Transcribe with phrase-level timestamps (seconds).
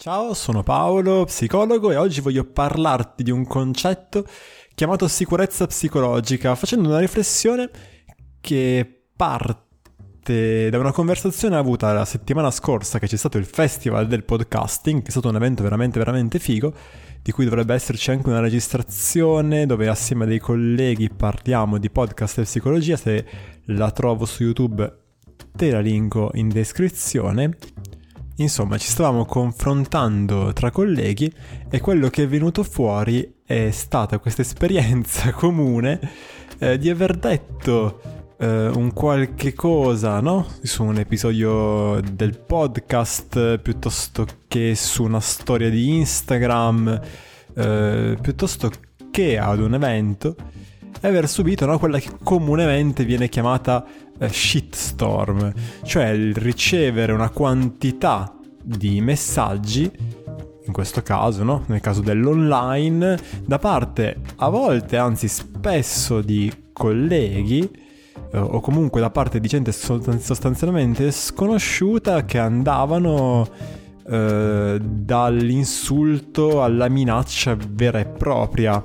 [0.00, 4.24] Ciao, sono Paolo, psicologo e oggi voglio parlarti di un concetto
[4.72, 7.68] chiamato sicurezza psicologica, facendo una riflessione
[8.40, 14.22] che parte da una conversazione avuta la settimana scorsa che c'è stato il Festival del
[14.22, 16.72] Podcasting, che è stato un evento veramente veramente figo,
[17.20, 22.38] di cui dovrebbe esserci anche una registrazione dove assieme a dei colleghi parliamo di podcast
[22.38, 23.26] e psicologia, se
[23.64, 24.96] la trovo su YouTube
[25.56, 27.56] te la linko in descrizione
[28.40, 31.32] Insomma, ci stavamo confrontando tra colleghi
[31.68, 35.98] e quello che è venuto fuori è stata questa esperienza comune
[36.60, 38.00] eh, di aver detto
[38.38, 40.46] eh, un qualche cosa, no?
[40.62, 47.00] Su un episodio del podcast piuttosto che su una storia di Instagram,
[47.54, 48.70] eh, piuttosto
[49.10, 50.36] che ad un evento
[51.00, 53.84] e aver subito no, quella che comunemente viene chiamata
[54.18, 55.52] eh, shitstorm,
[55.84, 59.90] cioè il ricevere una quantità di messaggi,
[60.66, 61.64] in questo caso, no?
[61.66, 67.86] nel caso dell'online, da parte a volte, anzi spesso, di colleghi
[68.30, 73.48] eh, o comunque da parte di gente sostanzialmente sconosciuta che andavano
[74.06, 78.82] eh, dall'insulto alla minaccia vera e propria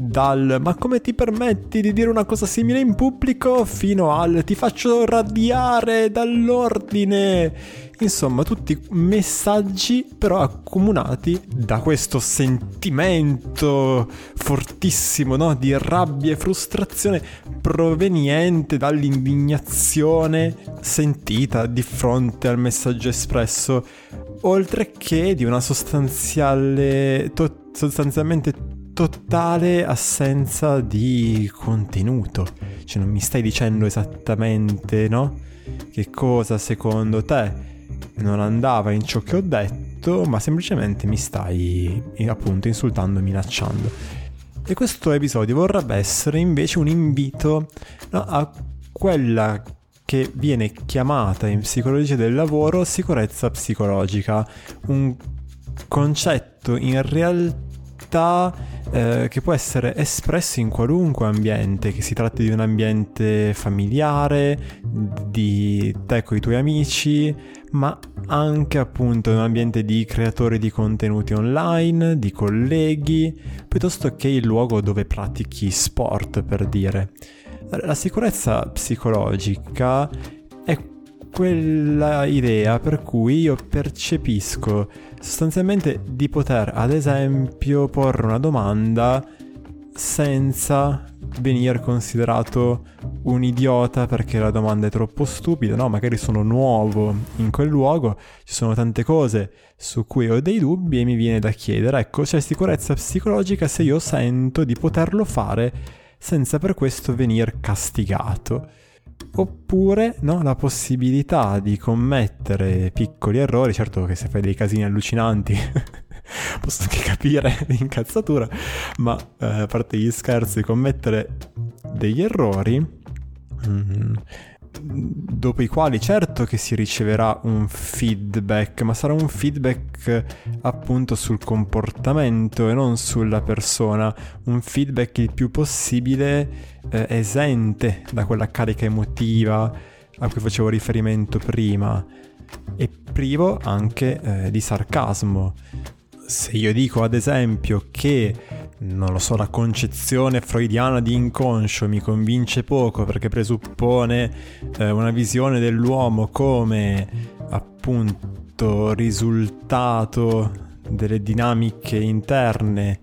[0.00, 4.54] dal ma come ti permetti di dire una cosa simile in pubblico fino al ti
[4.54, 7.86] faccio radiare dall'ordine.
[8.00, 15.54] Insomma, tutti messaggi però accomunati da questo sentimento fortissimo no?
[15.54, 17.20] di rabbia e frustrazione
[17.60, 23.84] proveniente dall'indignazione sentita di fronte al messaggio espresso,
[24.42, 28.67] oltre che di una sostanziale, to- sostanzialmente
[28.98, 32.44] totale assenza di contenuto.
[32.84, 35.38] Cioè non mi stai dicendo esattamente, no?
[35.92, 37.52] Che cosa secondo te
[38.16, 43.88] non andava in ciò che ho detto, ma semplicemente mi stai appunto insultando, minacciando.
[44.66, 47.68] E questo episodio vorrebbe essere invece un invito
[48.10, 48.52] no, a
[48.90, 49.62] quella
[50.04, 54.44] che viene chiamata in psicologia del lavoro sicurezza psicologica,
[54.86, 55.14] un
[55.86, 57.66] concetto in realtà
[58.90, 64.80] eh, che può essere espresso in qualunque ambiente, che si tratti di un ambiente familiare,
[65.26, 67.34] di te con i tuoi amici,
[67.72, 74.28] ma anche appunto in un ambiente di creatori di contenuti online, di colleghi, piuttosto che
[74.28, 77.12] il luogo dove pratichi sport, per dire.
[77.70, 80.08] La sicurezza psicologica
[80.64, 80.78] è
[81.30, 84.88] quella idea per cui io percepisco
[85.20, 89.24] sostanzialmente di poter ad esempio porre una domanda
[89.94, 91.04] senza
[91.40, 92.84] venire considerato
[93.22, 95.88] un idiota perché la domanda è troppo stupida, no?
[95.88, 101.00] Magari sono nuovo in quel luogo, ci sono tante cose su cui ho dei dubbi
[101.00, 105.72] e mi viene da chiedere, ecco, c'è sicurezza psicologica se io sento di poterlo fare
[106.16, 108.68] senza per questo venire castigato
[109.34, 115.56] oppure no, la possibilità di commettere piccoli errori, certo che se fai dei casini allucinanti
[116.60, 118.48] posso anche capire l'incazzatura,
[118.98, 121.36] ma eh, a parte gli scherzi, commettere
[121.92, 124.14] degli errori mm,
[124.80, 130.24] dopo i quali certo che si riceverà un feedback, ma sarà un feedback
[130.62, 134.14] appunto sul comportamento e non sulla persona,
[134.44, 136.48] un feedback il più possibile
[136.90, 139.72] eh, esente da quella carica emotiva
[140.20, 142.04] a cui facevo riferimento prima
[142.76, 145.54] e privo anche eh, di sarcasmo.
[146.26, 148.34] Se io dico ad esempio che
[148.80, 154.30] non lo so, la concezione freudiana di inconscio mi convince poco perché presuppone
[154.78, 157.08] eh, una visione dell'uomo come
[157.50, 163.00] appunto risultato delle dinamiche interne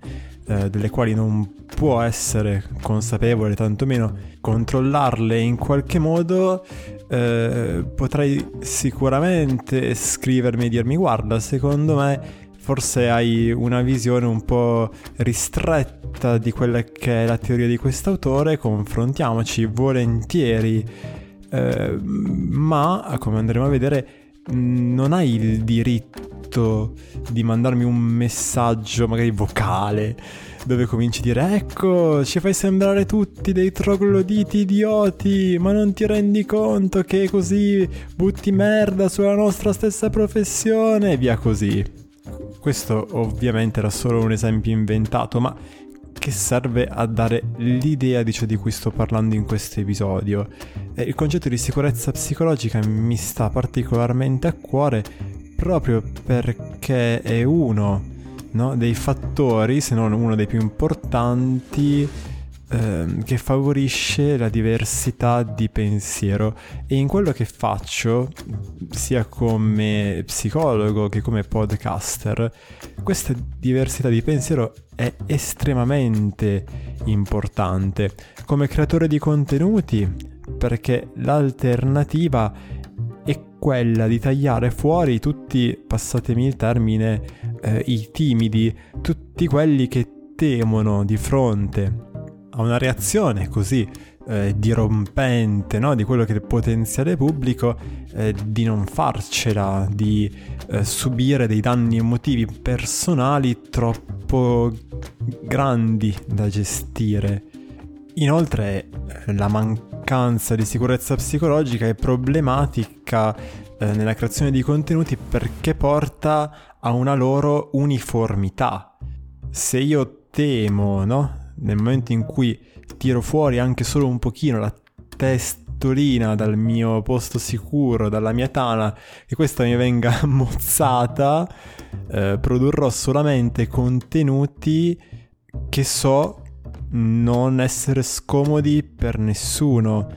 [0.47, 6.63] eh, delle quali non può essere consapevole, tantomeno controllarle in qualche modo,
[7.09, 14.89] eh, potrei sicuramente scrivermi e dirmi guarda, secondo me forse hai una visione un po'
[15.17, 20.83] ristretta di quella che è la teoria di quest'autore, confrontiamoci volentieri,
[21.51, 24.07] eh, ma come andremo a vedere
[24.47, 26.93] non hai il diritto
[27.29, 30.15] di mandarmi un messaggio magari vocale
[30.65, 36.07] dove cominci a dire ecco ci fai sembrare tutti dei trogloditi idioti ma non ti
[36.07, 41.11] rendi conto che così butti merda sulla nostra stessa professione?
[41.11, 42.04] E via così
[42.65, 45.55] questo ovviamente era solo un esempio inventato, ma
[46.17, 50.47] che serve a dare l'idea di ciò di cui sto parlando in questo episodio.
[50.95, 55.03] il concetto di sicurezza psicologica mi sta particolarmente a cuore
[55.55, 58.03] proprio perché è uno
[58.53, 62.09] no, dei fattori, se non uno dei più importanti,
[62.75, 66.55] ehm, che favorisce la diversità di pensiero
[66.87, 68.29] e in quello che faccio,
[68.89, 72.51] sia come psicologo che come podcaster,
[73.03, 76.65] questa diversità di pensiero è estremamente
[77.05, 78.11] importante.
[78.45, 80.07] Come creatore di contenuti,
[80.57, 82.53] perché l'alternativa
[83.23, 87.21] è quella di tagliare fuori tutti, passatemi il termine,
[87.61, 92.13] eh, i timidi, tutti quelli che temono di fronte
[92.55, 93.87] a una reazione così
[94.27, 95.93] eh, dirompente no?
[95.93, 97.77] di quello che è il potenziale pubblico,
[98.13, 100.33] eh, di non farcela, di
[100.67, 104.71] eh, subire dei danni emotivi personali troppo
[105.41, 107.43] grandi da gestire.
[108.15, 108.89] Inoltre
[109.27, 113.35] eh, la mancanza di sicurezza psicologica è problematica
[113.77, 118.97] eh, nella creazione di contenuti perché porta a una loro uniformità.
[119.49, 121.43] Se io temo, no?
[121.55, 122.59] Nel momento in cui
[122.97, 124.73] tiro fuori anche solo un pochino la
[125.15, 128.95] testolina dal mio posto sicuro, dalla mia tana,
[129.27, 131.47] e questa mi venga mozzata,
[132.09, 134.99] eh, produrrò solamente contenuti
[135.69, 136.41] che so
[136.91, 140.09] non essere scomodi per nessuno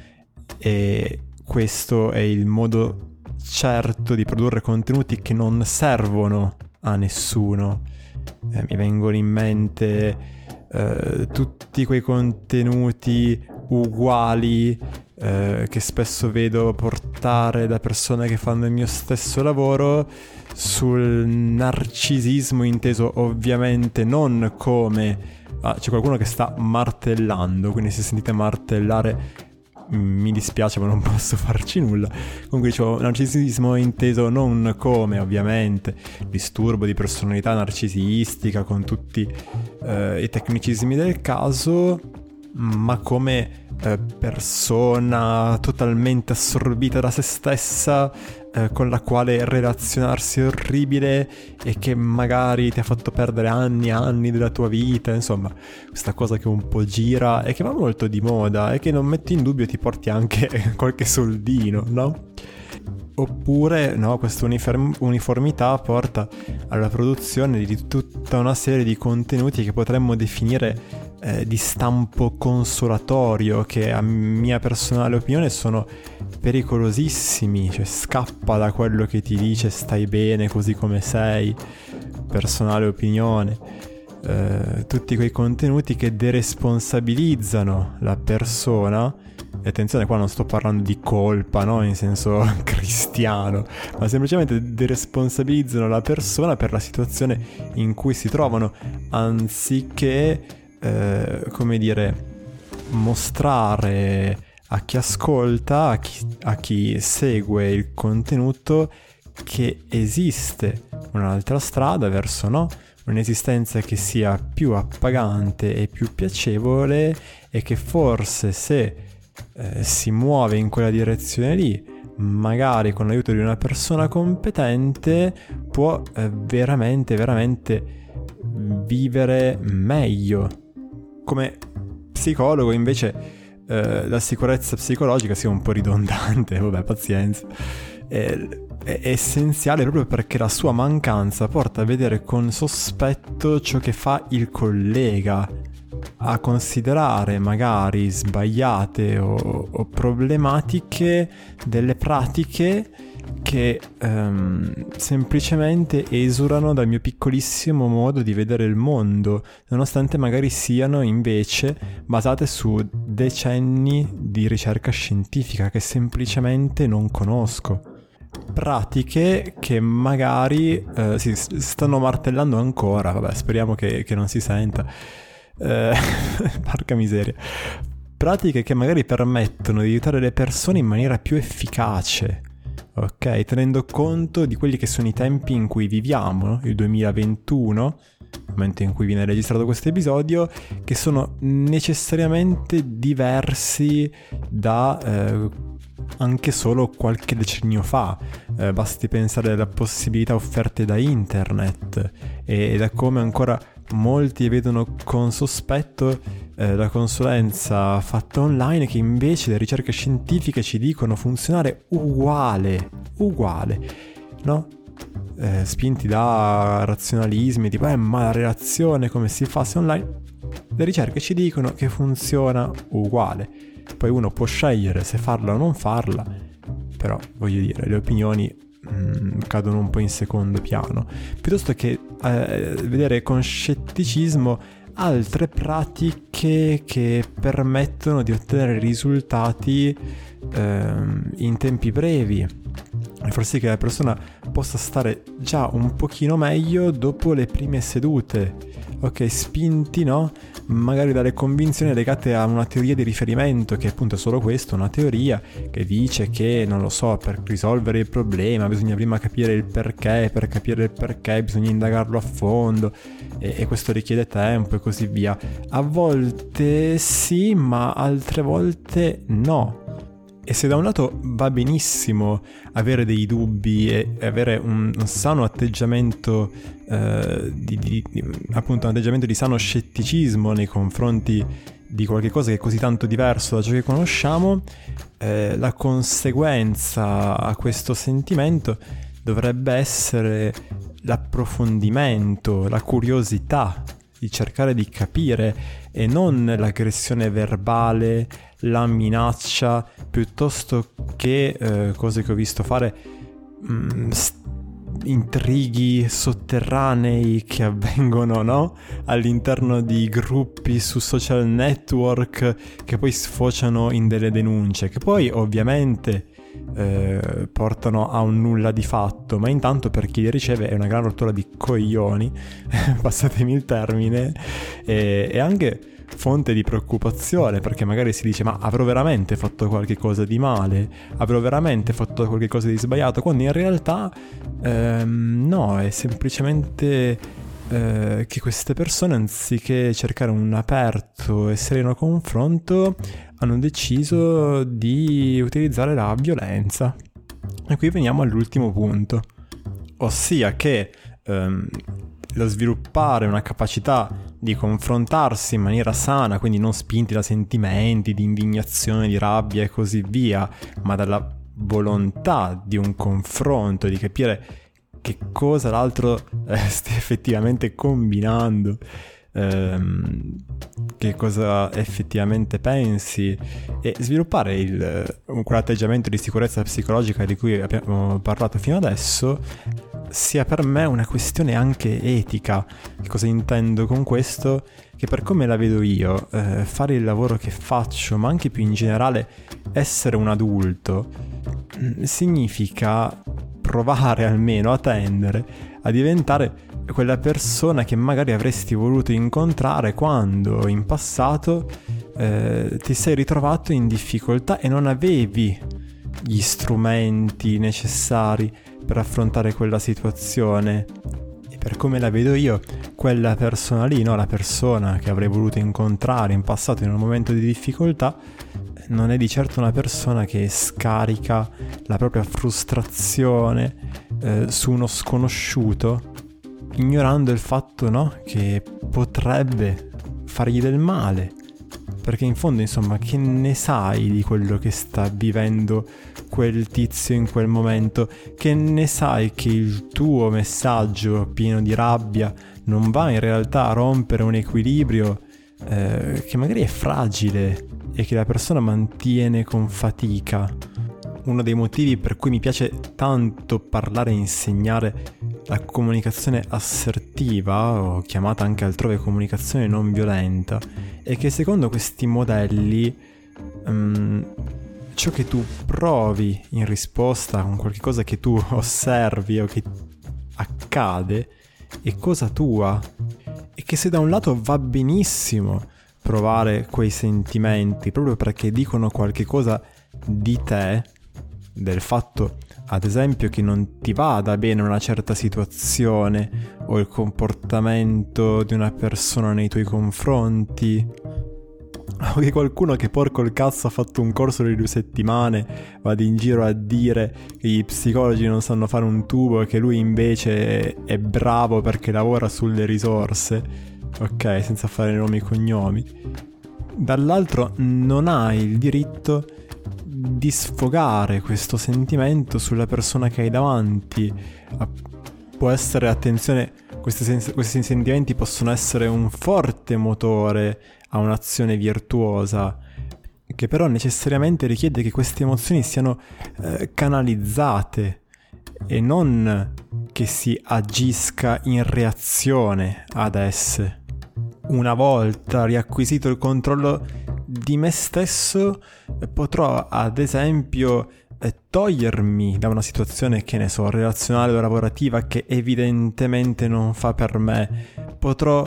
[0.58, 7.82] e questo è il modo certo di produrre contenuti che non servono a nessuno.
[8.52, 10.16] Eh, mi vengono in mente
[10.70, 14.78] eh, tutti quei contenuti uguali
[15.20, 20.06] eh, che spesso vedo portare da persone che fanno il mio stesso lavoro
[20.54, 25.18] sul narcisismo inteso ovviamente non come
[25.62, 29.46] ah, c'è qualcuno che sta martellando quindi se sentite martellare
[29.90, 32.08] mi dispiace ma non posso farci nulla.
[32.48, 35.94] Comunque dicevo, narcisismo inteso non come ovviamente
[36.28, 39.26] disturbo di personalità narcisistica con tutti
[39.82, 42.00] eh, i tecnicismi del caso,
[42.58, 48.10] ma come eh, persona totalmente assorbita da se stessa
[48.52, 51.28] eh, con la quale relazionarsi è orribile
[51.62, 55.52] e che magari ti ha fatto perdere anni e anni della tua vita, insomma,
[55.88, 59.06] questa cosa che un po' gira e che va molto di moda e che non
[59.06, 62.26] metti in dubbio ti porti anche qualche soldino, no?
[63.14, 66.28] Oppure no, questa uniform- uniformità porta
[66.68, 73.64] alla produzione di tutta una serie di contenuti che potremmo definire eh, di stampo consolatorio
[73.64, 75.86] che a mia personale opinione sono
[76.40, 81.54] pericolosissimi, cioè scappa da quello che ti dice stai bene così come sei,
[82.28, 83.58] personale opinione.
[84.20, 89.14] Eh, tutti quei contenuti che deresponsabilizzano la persona
[89.62, 93.64] e attenzione qua non sto parlando di colpa no in senso cristiano
[93.98, 97.40] ma semplicemente deresponsabilizzano la persona per la situazione
[97.74, 98.72] in cui si trovano
[99.10, 102.36] anziché eh, come dire,
[102.90, 104.38] mostrare
[104.68, 108.90] a chi ascolta, a chi, a chi segue il contenuto
[109.44, 112.68] che esiste un'altra strada verso no?
[113.06, 117.16] un'esistenza che sia più appagante e più piacevole
[117.50, 118.96] e che forse se
[119.54, 121.82] eh, si muove in quella direzione lì,
[122.16, 125.34] magari con l'aiuto di una persona competente,
[125.70, 127.96] può eh, veramente, veramente
[128.42, 130.67] vivere meglio
[131.28, 131.58] come
[132.10, 137.46] psicologo invece eh, la sicurezza psicologica sia un po' ridondante, vabbè pazienza,
[138.08, 138.48] è,
[138.82, 144.24] è essenziale proprio perché la sua mancanza porta a vedere con sospetto ciò che fa
[144.30, 145.46] il collega,
[146.16, 151.28] a considerare magari sbagliate o, o problematiche
[151.66, 152.90] delle pratiche
[153.42, 161.02] che um, semplicemente esulano dal mio piccolissimo modo di vedere il mondo, nonostante magari siano
[161.02, 167.82] invece basate su decenni di ricerca scientifica che semplicemente non conosco.
[168.52, 174.86] Pratiche che magari uh, si stanno martellando ancora, vabbè speriamo che, che non si senta.
[175.56, 175.92] Uh,
[176.62, 177.34] porca miseria.
[178.16, 182.42] Pratiche che magari permettono di aiutare le persone in maniera più efficace
[183.02, 183.44] ok?
[183.44, 188.82] Tenendo conto di quelli che sono i tempi in cui viviamo, il 2021, il momento
[188.82, 190.48] in cui viene registrato questo episodio,
[190.84, 194.10] che sono necessariamente diversi
[194.48, 195.48] da eh,
[196.18, 198.18] anche solo qualche decennio fa.
[198.56, 202.12] Eh, basti pensare alle possibilità offerte da internet
[202.44, 203.58] e da come ancora
[203.92, 206.20] molti vedono con sospetto
[206.56, 213.80] eh, la consulenza fatta online che invece le ricerche scientifiche ci dicono funzionare uguale, uguale,
[214.42, 214.66] no?
[215.38, 220.22] eh, spinti da razionalismi, tipo, eh, ma la relazione come si fa se online?
[220.76, 223.48] Le ricerche ci dicono che funziona uguale.
[223.96, 226.24] Poi uno può scegliere se farla o non farla,
[226.96, 228.54] però voglio dire, le opinioni
[228.88, 231.06] mh, cadono un po' in secondo piano.
[231.40, 239.96] Piuttosto che eh, vedere con scetticismo altre pratiche che permettono di ottenere risultati
[240.52, 240.92] eh,
[241.36, 242.46] in tempi brevi
[243.24, 244.16] e far sì che la persona
[244.52, 248.86] possa stare già un pochino meglio dopo le prime sedute.
[249.00, 250.32] Ok, spinti, no?
[250.66, 254.88] Magari dalle convinzioni legate a una teoria di riferimento, che appunto è solo questo, una
[254.88, 259.64] teoria che dice che, non lo so, per risolvere il problema bisogna prima capire il
[259.64, 262.92] perché, per capire il perché bisogna indagarlo a fondo
[263.38, 265.38] e, e questo richiede tempo e così via.
[265.68, 269.87] A volte sì, ma altre volte no.
[270.50, 272.40] E se da un lato va benissimo
[272.72, 276.50] avere dei dubbi e avere un, un sano atteggiamento,
[276.88, 278.02] eh, di, di,
[278.52, 281.44] appunto un atteggiamento di sano scetticismo nei confronti
[281.86, 284.62] di qualcosa che è così tanto diverso da ciò che conosciamo,
[285.18, 288.78] eh, la conseguenza a questo sentimento
[289.22, 290.54] dovrebbe essere
[291.02, 293.84] l'approfondimento, la curiosità
[294.18, 295.54] di cercare di capire
[295.98, 298.28] e non l'aggressione verbale,
[298.58, 302.94] la minaccia, piuttosto che eh, cose che ho visto fare,
[303.60, 304.36] mh, mm, st-
[305.02, 308.76] intrighi sotterranei che avvengono no?
[309.06, 316.26] all'interno di gruppi su social network che poi sfociano in delle denunce, che poi ovviamente
[316.74, 320.86] eh, portano a un nulla di fatto, ma intanto per chi li riceve è una
[320.86, 322.30] gran rottura di coglioni,
[323.00, 324.32] passatemi il termine,
[324.84, 325.80] e, e anche
[326.16, 330.88] fonte di preoccupazione perché magari si dice ma avrò veramente fatto qualche cosa di male,
[331.18, 334.10] avrò veramente fatto qualche cosa di sbagliato, quando in realtà
[334.62, 337.18] ehm, no, è semplicemente
[337.68, 342.96] eh, che queste persone anziché cercare un aperto e sereno confronto
[343.38, 346.94] hanno deciso di utilizzare la violenza.
[347.68, 349.22] E qui veniamo all'ultimo punto,
[349.98, 350.90] ossia che
[351.22, 351.68] ehm,
[352.34, 358.22] lo sviluppare una capacità di confrontarsi in maniera sana, quindi non spinti da sentimenti, di
[358.22, 360.48] indignazione, di rabbia e così via,
[360.82, 364.66] ma dalla volontà di un confronto, di capire
[365.00, 368.78] che cosa l'altro eh, stia effettivamente combinando
[369.38, 370.36] ehm,
[370.96, 373.36] che cosa effettivamente pensi
[373.80, 379.38] e sviluppare il, quell'atteggiamento di sicurezza psicologica di cui abbiamo parlato fino adesso
[380.08, 382.66] sia per me una questione anche etica.
[383.00, 384.64] Che cosa intendo con questo?
[384.96, 388.62] Che per come la vedo io, eh, fare il lavoro che faccio, ma anche più
[388.62, 389.28] in generale
[389.72, 391.08] essere un adulto,
[391.78, 393.22] mm, significa
[393.60, 396.52] provare almeno a tendere a diventare
[396.92, 401.68] quella persona che magari avresti voluto incontrare quando in passato
[402.16, 405.58] eh, ti sei ritrovato in difficoltà e non avevi
[406.22, 408.52] gli strumenti necessari
[408.84, 410.86] per affrontare quella situazione.
[411.48, 412.60] E per come la vedo io,
[412.94, 417.32] quella persona lì, no, la persona che avrei voluto incontrare in passato in un momento
[417.32, 418.16] di difficoltà,
[418.88, 421.48] non è di certo una persona che scarica
[421.84, 423.74] la propria frustrazione
[424.20, 426.16] eh, su uno sconosciuto
[426.80, 429.90] ignorando il fatto no, che potrebbe
[430.24, 431.32] fargli del male.
[432.02, 435.86] Perché in fondo, insomma, che ne sai di quello che sta vivendo
[436.30, 438.08] quel tizio in quel momento?
[438.36, 442.32] Che ne sai che il tuo messaggio pieno di rabbia
[442.64, 445.20] non va in realtà a rompere un equilibrio
[445.68, 450.50] eh, che magari è fragile e che la persona mantiene con fatica?
[451.30, 455.16] uno dei motivi per cui mi piace tanto parlare e insegnare
[455.48, 460.60] la comunicazione assertiva, o chiamata anche altrove comunicazione non violenta,
[461.02, 462.94] è che secondo questi modelli
[463.64, 464.34] um,
[464.92, 469.62] ciò che tu provi in risposta a qualcosa che tu osservi o che
[470.36, 471.28] accade
[471.82, 472.78] è cosa tua.
[473.54, 475.64] E che se da un lato va benissimo
[476.02, 479.62] provare quei sentimenti proprio perché dicono qualche cosa
[480.04, 480.84] di te,
[481.54, 482.36] del fatto,
[482.70, 488.70] ad esempio, che non ti vada bene una certa situazione o il comportamento di una
[488.70, 490.86] persona nei tuoi confronti,
[492.14, 496.02] o che qualcuno che porco il cazzo ha fatto un corso di due settimane vada
[496.02, 499.78] in giro a dire che gli psicologi non sanno fare un tubo e che lui
[499.78, 503.42] invece è bravo perché lavora sulle risorse,
[503.98, 505.84] ok, senza fare nomi e cognomi.
[506.76, 509.46] Dall'altro non hai il diritto di
[510.30, 514.12] sfogare questo sentimento sulla persona che hai davanti.
[515.36, 522.58] Può essere, attenzione, questi, sens- questi sentimenti possono essere un forte motore a un'azione virtuosa,
[523.34, 526.00] che però necessariamente richiede che queste emozioni siano
[526.42, 528.02] eh, canalizzate
[528.66, 529.54] e non
[529.92, 533.82] che si agisca in reazione ad esse.
[534.48, 536.84] Una volta riacquisito il controllo
[537.30, 538.62] di me stesso,
[539.12, 545.26] potrò ad esempio eh, togliermi da una situazione che ne so, relazionale o lavorativa che
[545.28, 547.66] evidentemente non fa per me.
[547.98, 548.42] Potrò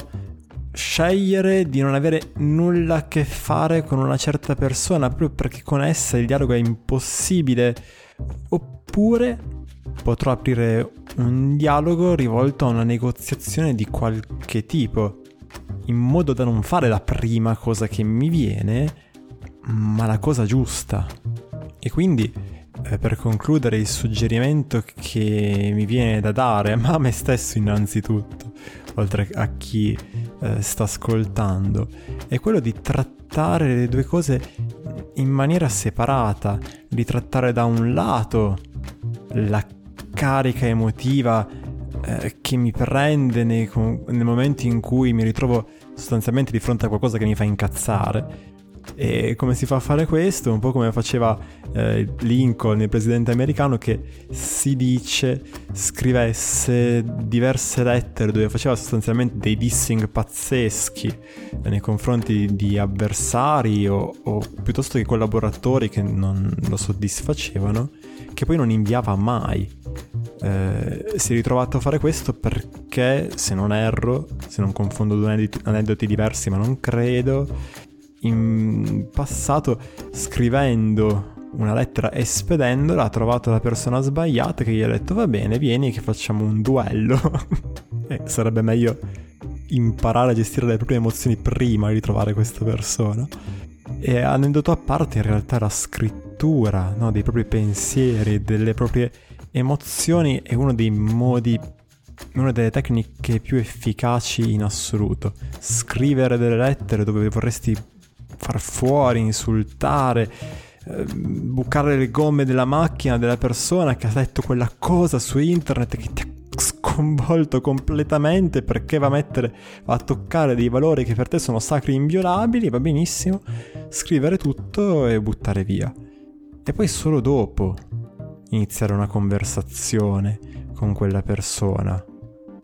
[0.73, 5.83] scegliere di non avere nulla a che fare con una certa persona proprio perché con
[5.83, 7.75] essa il dialogo è impossibile.
[8.50, 9.38] Oppure
[10.01, 15.21] potrò aprire un dialogo rivolto a una negoziazione di qualche tipo
[15.85, 19.09] in modo da non fare la prima cosa che mi viene,
[19.65, 21.05] ma la cosa giusta.
[21.79, 22.31] E quindi,
[22.83, 28.53] eh, per concludere, il suggerimento che mi viene da dare, ma a me stesso innanzitutto,
[28.95, 29.97] oltre a chi
[30.41, 31.88] eh, sta ascoltando,
[32.27, 34.41] è quello di trattare le due cose
[35.15, 38.57] in maniera separata, di trattare da un lato
[39.33, 39.65] la
[40.13, 41.47] carica emotiva
[42.03, 46.88] eh, che mi prende nei, nei, momenti in cui mi ritrovo sostanzialmente di fronte a
[46.88, 48.50] qualcosa che mi fa incazzare.
[48.96, 50.51] E come si fa a fare questo?
[50.51, 51.38] Un po' come faceva
[51.74, 55.41] eh, Lincoln, il presidente americano, che si dice
[55.72, 61.15] scrivesse diverse lettere dove faceva sostanzialmente dei dissing pazzeschi
[61.63, 67.91] nei confronti di avversari o, o piuttosto che collaboratori che non lo soddisfacevano,
[68.34, 69.70] che poi non inviava mai
[70.41, 75.50] eh, si è ritrovato a fare questo perché, se non erro, se non confondo due
[75.63, 77.48] aneddoti diversi, ma non credo,
[78.21, 79.79] in passato
[80.12, 85.27] scrivendo una lettera e spedendola ha trovato la persona sbagliata che gli ha detto va
[85.27, 87.19] bene, vieni che facciamo un duello.
[88.07, 88.98] e sarebbe meglio
[89.69, 93.27] imparare a gestire le proprie emozioni prima di trovare questa persona.
[94.00, 99.11] E aneddoto a parte, in realtà la scrittura no, dei propri pensieri, delle proprie
[99.51, 101.59] emozioni è uno dei modi,
[102.35, 105.33] una delle tecniche più efficaci in assoluto.
[105.59, 107.75] Scrivere delle lettere dove vorresti
[108.37, 110.31] far fuori, insultare,
[110.85, 115.96] eh, bucare le gomme della macchina della persona che ha letto quella cosa su internet
[115.98, 119.53] che ti ha sconvolto completamente perché va a mettere
[119.85, 123.42] va a toccare dei valori che per te sono sacri e inviolabili, va benissimo,
[123.90, 125.94] scrivere tutto e buttare via.
[126.64, 127.75] E poi solo dopo
[128.51, 130.40] iniziare una conversazione
[130.74, 132.03] con quella persona,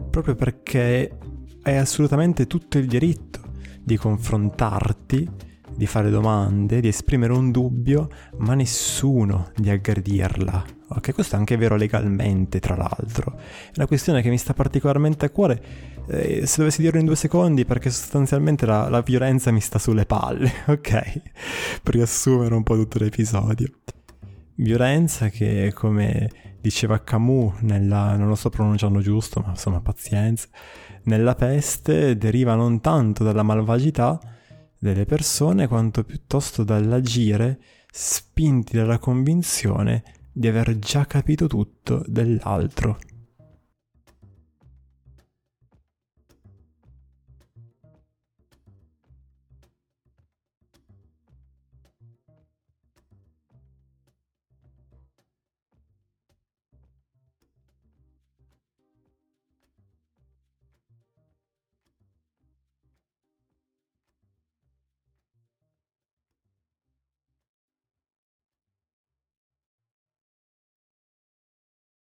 [0.10, 1.18] proprio perché
[1.64, 3.42] hai assolutamente tutto il diritto
[3.84, 5.30] di confrontarti,
[5.76, 10.66] di fare domande, di esprimere un dubbio, ma nessuno di aggredirla.
[10.90, 13.38] Ok, questo è anche vero legalmente, tra l'altro.
[13.38, 15.62] È una questione che mi sta particolarmente a cuore.
[16.08, 20.06] Eh, se dovessi dirlo in due secondi, perché sostanzialmente la, la violenza mi sta sulle
[20.06, 21.22] palle, ok?
[21.84, 23.68] Per riassumere un po' tutto l'episodio.
[24.60, 30.48] Violenza che, come diceva Camus, nella, non lo sto pronunciando giusto, ma insomma pazienza,
[31.04, 34.20] nella peste deriva non tanto dalla malvagità
[34.80, 37.60] delle persone quanto piuttosto dall'agire
[37.92, 42.98] spinti dalla convinzione di aver già capito tutto dell'altro.